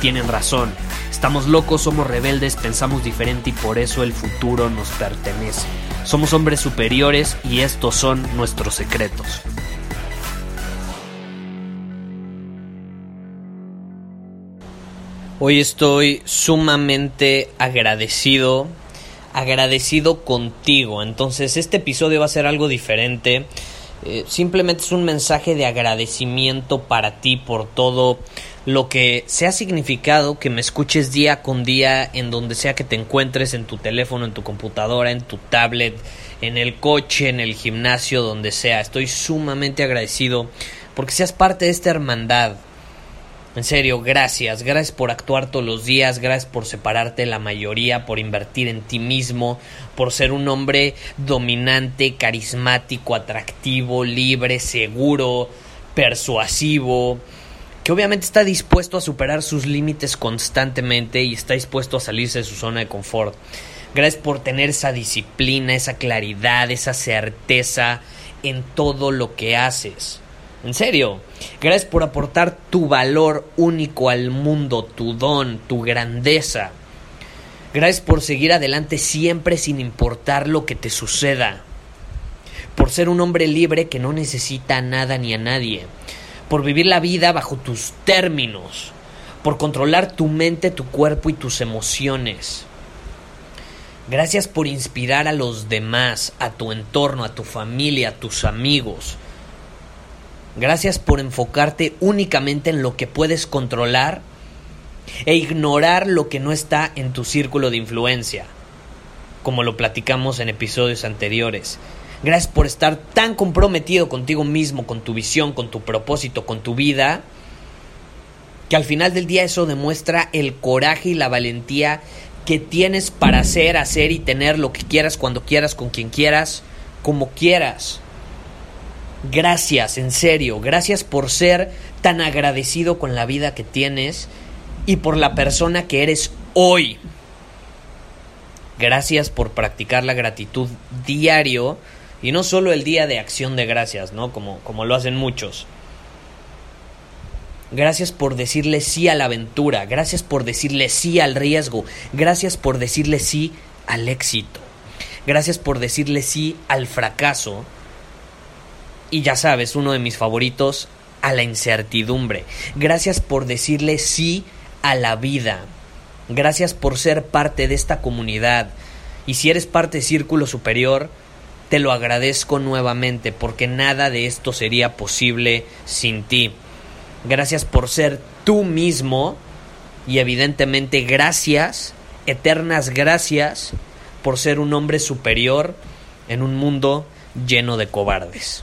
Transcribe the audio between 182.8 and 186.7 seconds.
gracias, por ser un hombre superior en un